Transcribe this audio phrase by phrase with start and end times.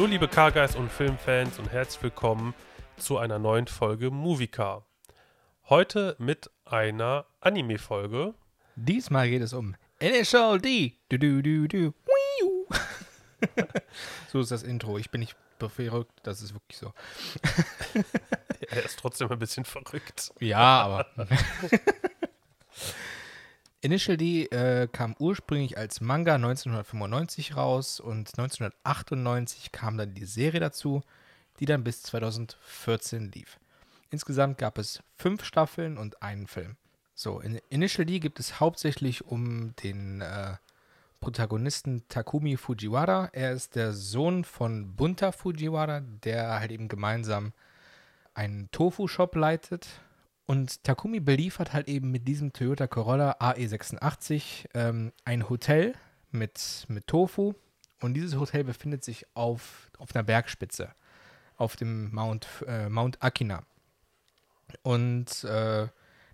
[0.00, 2.54] Hallo liebe Carguys und Filmfans und herzlich willkommen
[2.96, 4.86] zu einer neuen Folge Moviecar.
[5.68, 8.32] Heute mit einer Anime-Folge.
[8.76, 10.96] Diesmal geht es um Initial D.
[11.10, 11.92] Du, du, du, du.
[14.32, 14.96] So ist das Intro.
[14.96, 16.94] Ich bin nicht verrückt, das ist wirklich so.
[18.70, 20.32] er ist trotzdem ein bisschen verrückt.
[20.40, 21.06] Ja, aber.
[23.82, 30.60] Initial D äh, kam ursprünglich als Manga 1995 raus und 1998 kam dann die Serie
[30.60, 31.02] dazu,
[31.58, 33.58] die dann bis 2014 lief.
[34.10, 36.76] Insgesamt gab es fünf Staffeln und einen Film.
[37.14, 40.56] So, in Initial D gibt es hauptsächlich um den äh,
[41.20, 43.30] Protagonisten Takumi Fujiwara.
[43.32, 47.52] Er ist der Sohn von Bunta Fujiwara, der halt eben gemeinsam
[48.34, 49.86] einen Tofu-Shop leitet
[50.50, 55.94] und Takumi beliefert halt eben mit diesem Toyota Corolla AE86 ähm, ein Hotel
[56.32, 57.54] mit, mit Tofu.
[58.00, 60.90] Und dieses Hotel befindet sich auf, auf einer Bergspitze,
[61.56, 63.62] auf dem Mount, äh, Mount Akina.
[64.82, 65.86] Und äh,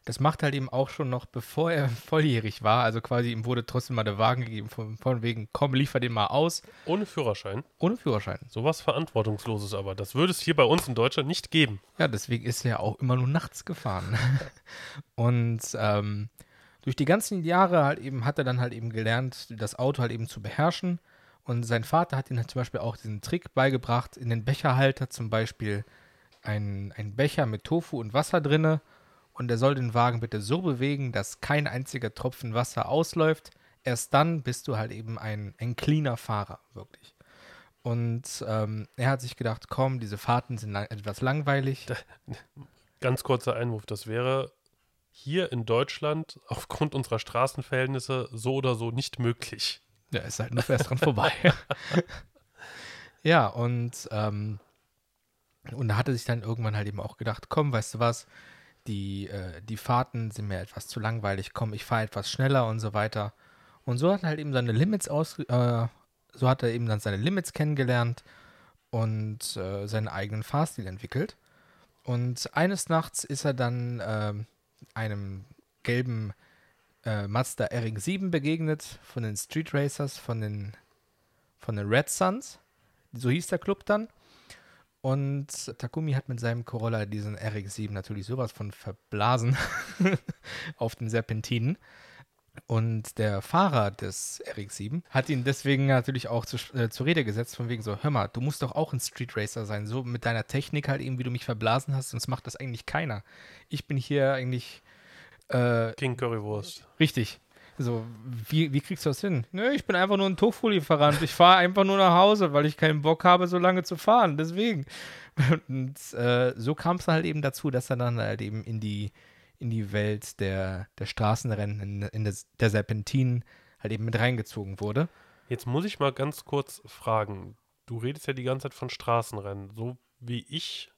[0.07, 2.85] das macht halt eben auch schon noch, bevor er volljährig war.
[2.85, 6.13] Also quasi ihm wurde trotzdem mal der Wagen gegeben, von, von wegen, komm, liefer den
[6.13, 6.63] mal aus.
[6.87, 7.65] Ohne Führerschein?
[7.79, 8.39] Ohne Führerschein.
[8.49, 9.95] Sowas Verantwortungsloses aber.
[9.97, 11.81] Das würde es hier bei uns in Deutschland nicht geben.
[11.99, 14.17] Ja, deswegen ist er auch immer nur nachts gefahren.
[15.17, 16.29] Und ähm,
[16.83, 20.13] durch die ganzen Jahre halt eben hat er dann halt eben gelernt, das Auto halt
[20.13, 21.01] eben zu beherrschen.
[21.43, 25.11] Und sein Vater hat ihm halt zum Beispiel auch diesen Trick beigebracht, in den Becherhalter
[25.11, 25.85] zum Beispiel
[26.43, 28.81] ein, ein Becher mit Tofu und Wasser drinne
[29.39, 33.51] und er soll den Wagen bitte so bewegen, dass kein einziger Tropfen Wasser ausläuft.
[33.85, 37.15] Erst dann bist du halt eben ein, ein cleaner Fahrer, wirklich.
[37.83, 41.87] Und ähm, er hat sich gedacht, komm, diese Fahrten sind lang etwas langweilig.
[43.01, 44.53] Ganz kurzer Einwurf, das wäre
[45.11, 49.83] hier in Deutschland aufgrund unserer Straßenverhältnisse so oder so nicht möglich.
[50.13, 51.33] Ja, ist halt nur fest dran vorbei.
[53.23, 54.61] ja, und, ähm,
[55.73, 58.27] und da hatte sich dann irgendwann halt eben auch gedacht, komm, weißt du was,
[58.87, 62.81] die, äh, die Fahrten sind mir etwas zu langweilig, komm, ich fahre etwas schneller und
[62.81, 63.33] so weiter.
[63.85, 65.87] Und so hat er halt eben seine Limits aus, äh,
[66.33, 68.25] so hat er eben dann seine Limits kennengelernt
[68.91, 71.37] und äh, seinen eigenen Fahrstil entwickelt.
[72.03, 74.35] Und eines Nachts ist er dann äh,
[74.95, 75.45] einem
[75.83, 76.33] gelben
[77.05, 80.73] äh, Mazda RX-7 begegnet von den Street Racers, von den,
[81.59, 82.59] von den Red Suns.
[83.13, 84.09] So hieß der Club dann.
[85.01, 89.57] Und Takumi hat mit seinem Corolla diesen RX-7 natürlich sowas von verblasen
[90.77, 91.79] auf den Serpentinen.
[92.67, 97.55] Und der Fahrer des RX-7 hat ihn deswegen natürlich auch zu, äh, zur Rede gesetzt,
[97.55, 100.25] von wegen so, hör mal, du musst doch auch ein Street Racer sein, so mit
[100.25, 103.23] deiner Technik halt eben, wie du mich verblasen hast, sonst macht das eigentlich keiner.
[103.69, 104.83] Ich bin hier eigentlich
[105.49, 106.87] äh, King Currywurst.
[106.99, 107.41] Richtig.
[107.79, 108.07] So,
[108.49, 109.47] wie, wie kriegst du das hin?
[109.53, 111.21] Nö, ich bin einfach nur ein Tofu-Lieferant.
[111.23, 114.37] Ich fahre einfach nur nach Hause, weil ich keinen Bock habe, so lange zu fahren.
[114.37, 114.87] Deswegen.
[115.69, 119.13] Und äh, so kam es halt eben dazu, dass er dann halt eben in die,
[119.59, 123.45] in die Welt der, der Straßenrennen, in, in des, der Serpentinen
[123.81, 125.09] halt eben mit reingezogen wurde.
[125.49, 127.57] Jetzt muss ich mal ganz kurz fragen.
[127.85, 129.71] Du redest ja die ganze Zeit von Straßenrennen.
[129.77, 130.91] So wie ich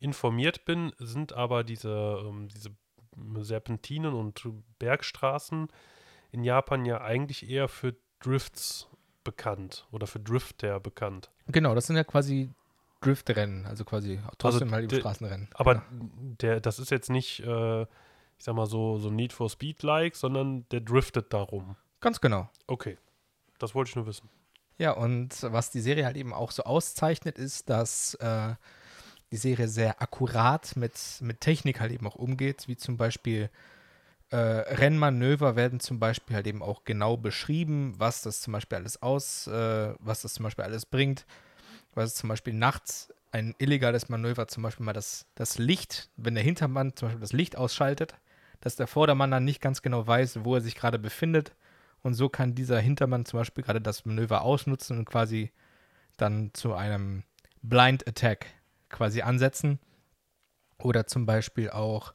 [0.00, 2.70] informiert bin, sind aber diese, ähm, diese
[3.40, 4.46] Serpentinen und
[4.78, 5.68] Bergstraßen
[6.30, 8.88] in Japan ja eigentlich eher für Drifts
[9.24, 11.30] bekannt oder für Drifter bekannt.
[11.46, 12.50] Genau, das sind ja quasi
[13.00, 15.48] Driftrennen, also quasi trotzdem also halt eben Straßenrennen.
[15.54, 15.82] Aber ja.
[16.40, 17.86] der, das ist jetzt nicht, äh, ich
[18.38, 21.76] sag mal so, so Need for Speed-like, sondern der driftet darum.
[22.00, 22.48] Ganz genau.
[22.66, 22.98] Okay,
[23.58, 24.28] das wollte ich nur wissen.
[24.78, 28.54] Ja, und was die Serie halt eben auch so auszeichnet, ist, dass äh,
[29.30, 33.50] die Serie sehr akkurat mit, mit Technik halt eben auch umgeht, wie zum Beispiel
[34.30, 39.00] äh, Rennmanöver werden zum Beispiel halt eben auch genau beschrieben, was das zum Beispiel alles
[39.02, 41.26] aus, äh, was das zum Beispiel alles bringt,
[41.94, 46.44] was zum Beispiel nachts ein illegales Manöver, zum Beispiel mal das, das Licht, wenn der
[46.44, 48.14] Hintermann zum Beispiel das Licht ausschaltet,
[48.60, 51.54] dass der Vordermann dann nicht ganz genau weiß, wo er sich gerade befindet.
[52.02, 55.52] Und so kann dieser Hintermann zum Beispiel gerade das Manöver ausnutzen und quasi
[56.16, 57.24] dann zu einem
[57.62, 58.46] Blind Attack
[58.88, 59.78] quasi ansetzen.
[60.78, 62.14] Oder zum Beispiel auch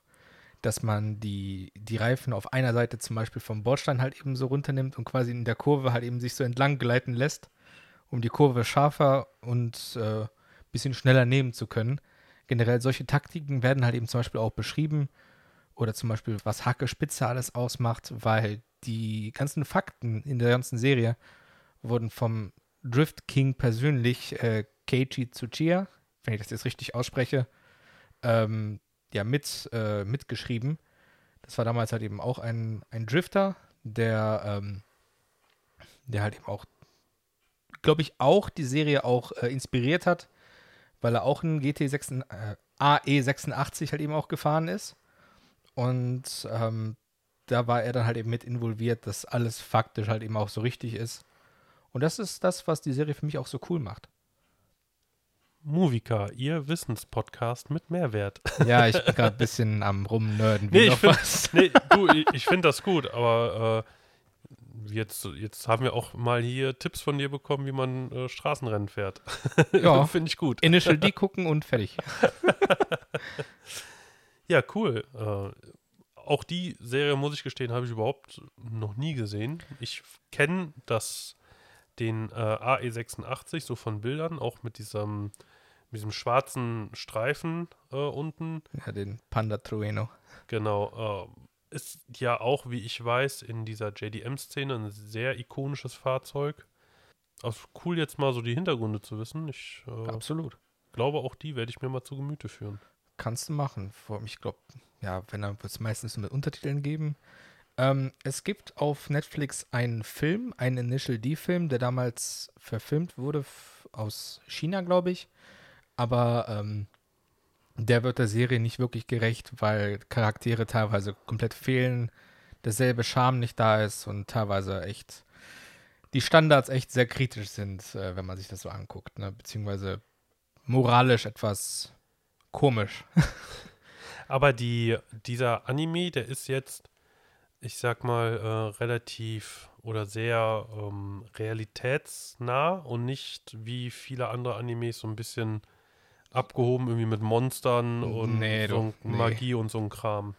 [0.66, 4.48] dass man die, die Reifen auf einer Seite zum Beispiel vom Bordstein halt eben so
[4.48, 7.50] runternimmt und quasi in der Kurve halt eben sich so entlang gleiten lässt,
[8.10, 10.26] um die Kurve scharfer und äh,
[10.72, 12.00] bisschen schneller nehmen zu können.
[12.48, 15.10] Generell solche Taktiken werden halt eben zum Beispiel auch beschrieben
[15.76, 20.78] oder zum Beispiel was Hacke Spitze alles ausmacht, weil die ganzen Fakten in der ganzen
[20.78, 21.18] Serie
[21.82, 25.88] wurden vom Drift King persönlich, äh, Keiichi Tsuchiya,
[26.24, 27.48] wenn ich das jetzt richtig ausspreche,
[28.22, 28.80] ähm,
[29.14, 30.80] ja mit, äh, mitgeschrieben.
[31.42, 34.84] Das war damals halt eben auch ein, ein Drifter, der, ähm,
[36.06, 36.66] der halt eben auch
[37.84, 40.30] glaube ich, auch die Serie auch äh, inspiriert hat,
[41.02, 44.96] weil er auch einen GT6, äh, AE86 halt eben auch gefahren ist.
[45.76, 46.96] Und ähm,
[47.46, 50.62] da war er dann halt eben mit involviert, dass alles faktisch halt eben auch so
[50.62, 51.24] richtig ist.
[51.92, 54.10] Und das ist das, was die Serie für mich auch so cool macht.
[55.64, 58.42] Movica, ihr Wissenspodcast mit Mehrwert.
[58.68, 60.70] Ja, ich bin gerade ein bisschen am Rumnörden.
[60.72, 63.86] Nee, ich find, nee, du, ich, ich finde das gut, aber
[64.90, 68.30] äh, jetzt, jetzt haben wir auch mal hier Tipps von dir bekommen, wie man äh,
[68.30, 69.22] Straßenrennen fährt.
[69.74, 70.62] Ja, finde ich gut.
[70.62, 71.98] Initial D gucken und fertig.
[74.48, 75.04] ja, cool.
[75.14, 75.72] Äh,
[76.16, 79.62] auch die Serie, muss ich gestehen, habe ich überhaupt noch nie gesehen.
[79.80, 81.38] Ich kenne das,
[82.00, 85.32] den äh, AE86 so von Bildern, auch mit diesem
[85.94, 88.64] mit diesem schwarzen Streifen äh, unten.
[88.84, 90.10] Ja, den Panda Trueno.
[90.48, 91.30] Genau.
[91.72, 96.68] Äh, ist ja auch, wie ich weiß, in dieser JDM-Szene ein sehr ikonisches Fahrzeug.
[97.44, 99.48] Also cool jetzt mal so die Hintergründe zu wissen.
[99.48, 100.58] Ich äh, Absolut.
[100.94, 102.80] glaube, auch die werde ich mir mal zu Gemüte führen.
[103.18, 103.94] Kannst du machen.
[104.26, 104.58] Ich glaube,
[105.02, 107.16] ja, wenn dann wird es meistens nur mit Untertiteln geben.
[107.78, 113.46] Ähm, es gibt auf Netflix einen Film, einen Initial D-Film, der damals verfilmt wurde
[113.92, 115.28] aus China, glaube ich
[115.96, 116.88] aber ähm,
[117.76, 122.12] der wird der Serie nicht wirklich gerecht, weil Charaktere teilweise komplett fehlen,
[122.64, 125.26] derselbe Charme nicht da ist und teilweise echt
[126.14, 129.32] die Standards echt sehr kritisch sind, äh, wenn man sich das so anguckt, ne?
[129.32, 130.02] beziehungsweise
[130.66, 131.94] moralisch etwas
[132.52, 133.04] komisch.
[134.28, 136.90] Aber die, dieser Anime, der ist jetzt,
[137.60, 145.00] ich sag mal, äh, relativ oder sehr ähm, realitätsnah und nicht wie viele andere Animes
[145.00, 145.62] so ein bisschen
[146.34, 149.16] abgehoben, irgendwie mit Monstern und nee, so du, nee.
[149.18, 150.34] Magie und so ein Kram.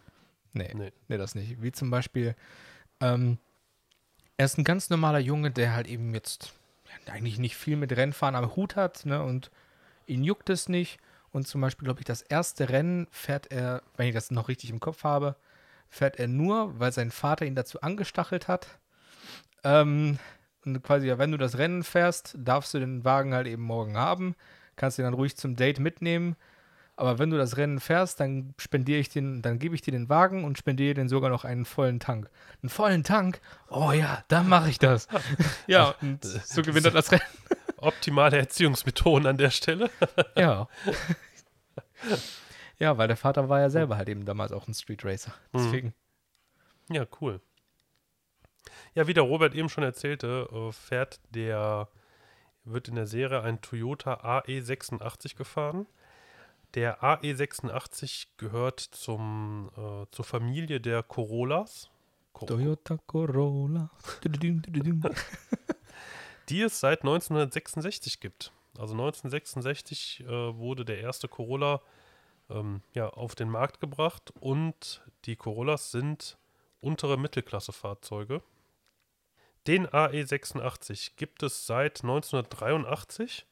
[0.53, 1.61] Nee, nee, nee, das nicht.
[1.61, 2.35] Wie zum Beispiel,
[2.99, 3.37] ähm,
[4.37, 6.53] er ist ein ganz normaler Junge, der halt eben jetzt
[7.07, 9.23] eigentlich nicht viel mit Rennfahren am Hut hat, ne?
[9.23, 9.51] Und
[10.05, 10.99] ihn juckt es nicht.
[11.31, 14.69] Und zum Beispiel, glaube ich, das erste Rennen fährt er, wenn ich das noch richtig
[14.69, 15.35] im Kopf habe,
[15.89, 18.79] fährt er nur, weil sein Vater ihn dazu angestachelt hat.
[19.63, 20.17] Ähm,
[20.65, 24.35] und quasi, wenn du das Rennen fährst, darfst du den Wagen halt eben morgen haben
[24.75, 26.35] kannst du ihn dann ruhig zum Date mitnehmen.
[26.97, 30.07] Aber wenn du das Rennen fährst, dann spendiere ich den, dann gebe ich dir den
[30.07, 32.29] Wagen und spendiere den sogar noch einen vollen Tank.
[32.61, 33.41] Einen vollen Tank?
[33.69, 35.09] Oh ja, dann mache ich das.
[35.67, 37.21] ja, und so gewinnt er das Rennen.
[37.77, 39.89] Optimale Erziehungsmethoden an der Stelle.
[40.37, 40.69] ja.
[42.79, 45.33] Ja, weil der Vater war ja selber halt eben damals auch ein Street Racer.
[45.51, 45.57] Mhm.
[45.57, 45.93] Deswegen.
[46.89, 47.41] Ja, cool.
[48.93, 51.89] Ja, wie der Robert eben schon erzählte, äh, fährt der
[52.65, 55.85] wird in der Serie ein Toyota AE86 gefahren.
[56.73, 61.89] Der AE86 gehört zum, äh, zur Familie der Corollas.
[62.33, 63.89] Cor Toyota Corolla.
[66.49, 68.51] die es seit 1966 gibt.
[68.77, 70.27] Also 1966 äh,
[70.57, 71.81] wurde der erste Corolla
[72.49, 76.37] ähm, ja, auf den Markt gebracht und die Corollas sind
[76.81, 78.41] untere Mittelklasse-Fahrzeuge.
[79.67, 83.47] Den AE86 gibt es seit 1983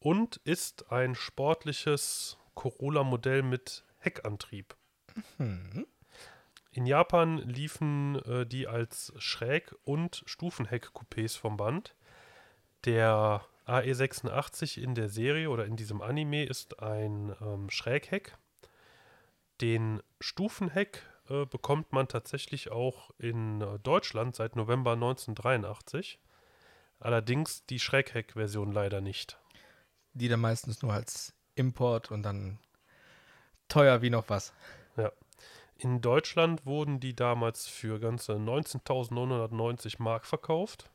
[0.00, 4.76] und ist ein sportliches Corolla-Modell mit Heckantrieb.
[5.38, 5.86] Mhm.
[6.72, 11.94] In Japan liefen äh, die als Schräg- und Stufenheck-Coupés vom Band.
[12.84, 18.36] Der AE86 in der Serie oder in diesem Anime ist ein ähm, Schrägheck.
[19.60, 26.18] Den Stufenheck äh, bekommt man tatsächlich auch in äh, Deutschland seit November 1983.
[26.98, 29.38] Allerdings die Schrägheck-Version leider nicht.
[30.14, 32.58] Die dann meistens nur als Import und dann
[33.68, 34.52] teuer wie noch was.
[34.96, 35.12] Ja.
[35.78, 40.90] In Deutschland wurden die damals für ganze 19.990 Mark verkauft.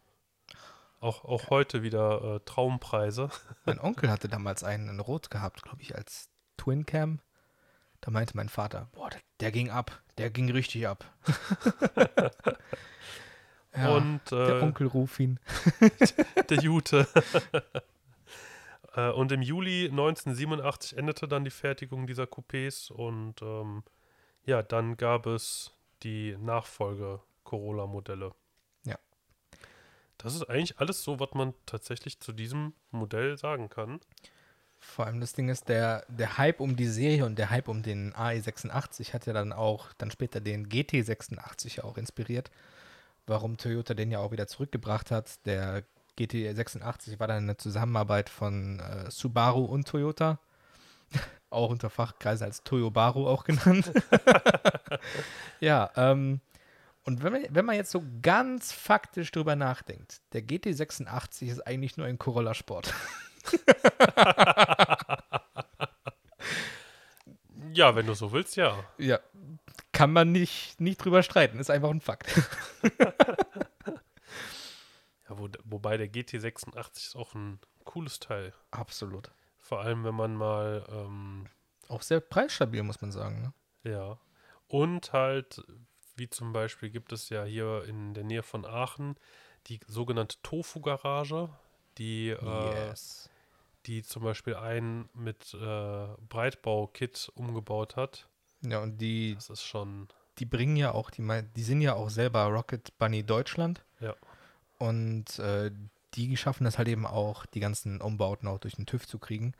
[1.00, 3.30] Auch, auch heute wieder äh, Traumpreise.
[3.66, 7.22] Mein Onkel hatte damals einen in Rot gehabt, glaube ich, als Twin Cam.
[8.02, 11.06] Da meinte mein Vater, boah, der, ging ab, der ging richtig ab.
[13.76, 15.40] ja, und äh, der Onkel Rufin.
[16.50, 17.08] der Jute.
[18.94, 23.84] Äh, und im Juli 1987 endete dann die Fertigung dieser Coupés und ähm,
[24.44, 25.72] ja, dann gab es
[26.04, 28.34] die Nachfolge Corolla-Modelle.
[28.86, 28.98] Ja.
[30.18, 34.02] Das ist eigentlich alles so, was man tatsächlich zu diesem Modell sagen kann.
[34.84, 37.84] Vor allem das Ding ist, der, der Hype um die Serie und der Hype um
[37.84, 42.50] den AE86 hat ja dann auch dann später den GT86 auch inspiriert.
[43.28, 45.46] Warum Toyota den ja auch wieder zurückgebracht hat.
[45.46, 45.84] Der
[46.20, 50.40] GT86 war dann eine Zusammenarbeit von äh, Subaru und Toyota.
[51.52, 53.92] auch unter Fachkreisen als Toyobaru auch genannt.
[55.60, 56.42] ja, ähm,
[57.04, 61.98] Und wenn man, wenn man jetzt so ganz faktisch drüber nachdenkt, der GT86 ist eigentlich
[61.98, 62.94] nur ein Corolla Sport.
[67.74, 68.84] Ja, wenn du so willst, ja.
[68.98, 69.20] Ja,
[69.92, 72.28] kann man nicht, nicht drüber streiten, ist einfach ein Fakt.
[75.30, 78.54] ja wo, wobei der GT86 ist auch ein cooles Teil.
[78.72, 79.32] Absolut.
[79.60, 80.86] Vor allem, wenn man mal.
[80.90, 81.48] Ähm,
[81.88, 83.42] auch sehr preisstabil, muss man sagen.
[83.84, 83.92] Ne?
[83.92, 84.18] Ja.
[84.68, 85.62] Und halt,
[86.16, 89.16] wie zum Beispiel gibt es ja hier in der Nähe von Aachen
[89.68, 91.50] die sogenannte Tofu-Garage,
[91.98, 93.28] die, Yes.
[93.28, 93.31] äh,
[93.86, 98.28] die zum Beispiel einen mit äh, Breitbau-Kit umgebaut hat.
[98.62, 100.08] Ja, und die, Das ist schon,
[100.40, 103.84] die bringen ja auch, die, die sind ja auch selber Rocket Bunny Deutschland.
[104.00, 104.16] ja.
[104.78, 105.72] Und äh,
[106.16, 109.54] die schaffen das halt eben auch, die ganzen Umbauten auch durch den TÜV zu kriegen.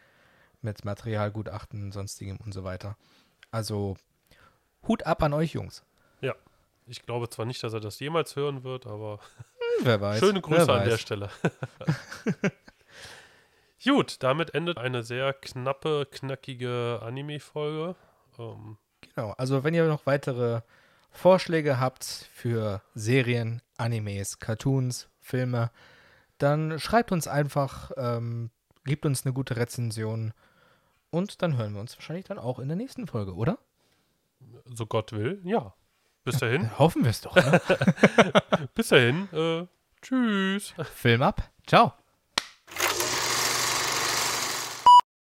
[0.64, 2.98] Mit Materialgutachten, sonstigem und so weiter.
[3.52, 3.98] Also
[4.88, 5.84] Hut ab an euch, Jungs.
[6.88, 9.20] Ich glaube zwar nicht, dass er das jemals hören wird, aber
[9.80, 10.20] Hm, wer weiß.
[10.20, 10.98] schöne Grüße an der.
[10.98, 11.30] Stelle.
[13.84, 17.96] Gut, damit endet eine sehr knappe, knackige Anime-Folge.
[18.38, 18.78] Ähm,
[19.16, 20.62] Genau, also wenn ihr noch weitere
[21.10, 25.72] Vorschläge habt für Serien, Animes, Cartoons, Filme,
[26.38, 28.52] dann schreibt uns einfach, ähm,
[28.86, 30.34] gebt uns eine gute Rezension
[31.10, 33.58] und dann hören wir uns wahrscheinlich dann auch in der nächsten Folge, oder?
[34.74, 35.74] so Gott will, ja.
[36.24, 37.36] Bis dahin, Hoffen wir es doch.
[37.36, 37.62] Ne?
[38.76, 39.68] bis dahin, äh,
[40.02, 40.74] tschüss.
[40.96, 41.52] Film ab.
[41.68, 41.94] Ciao.